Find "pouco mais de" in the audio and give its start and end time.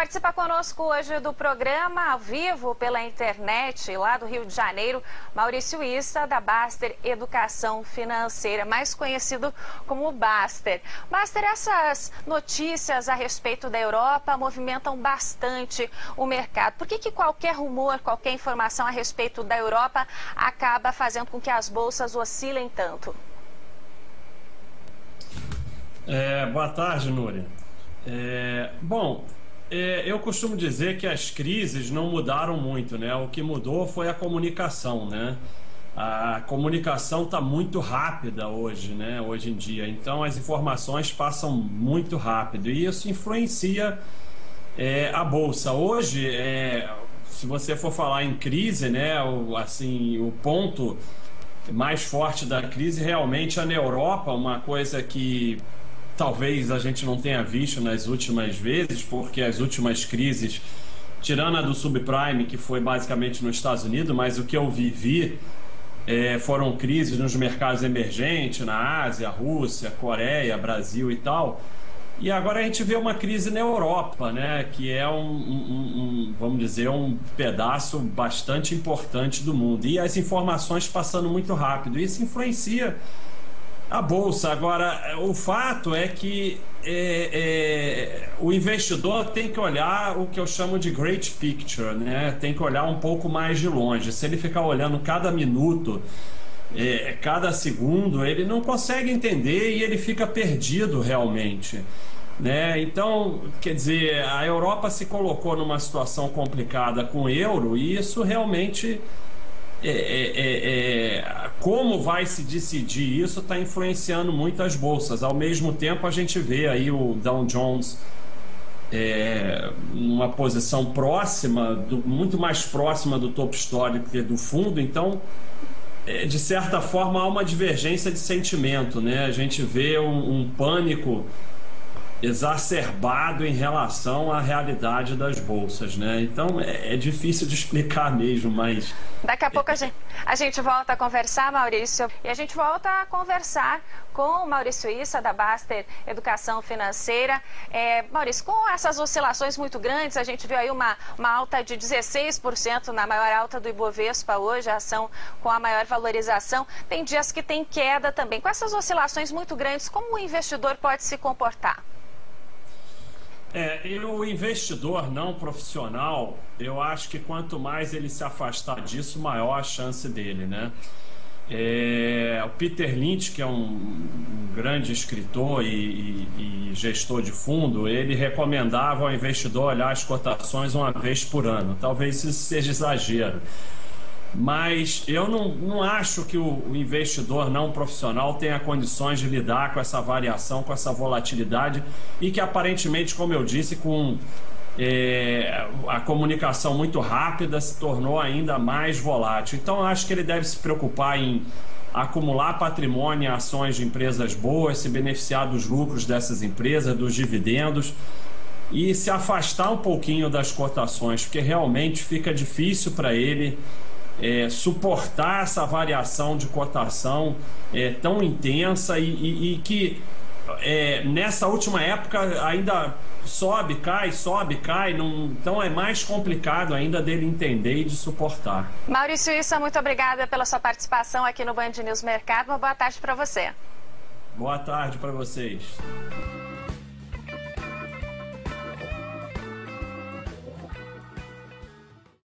93.00-93.68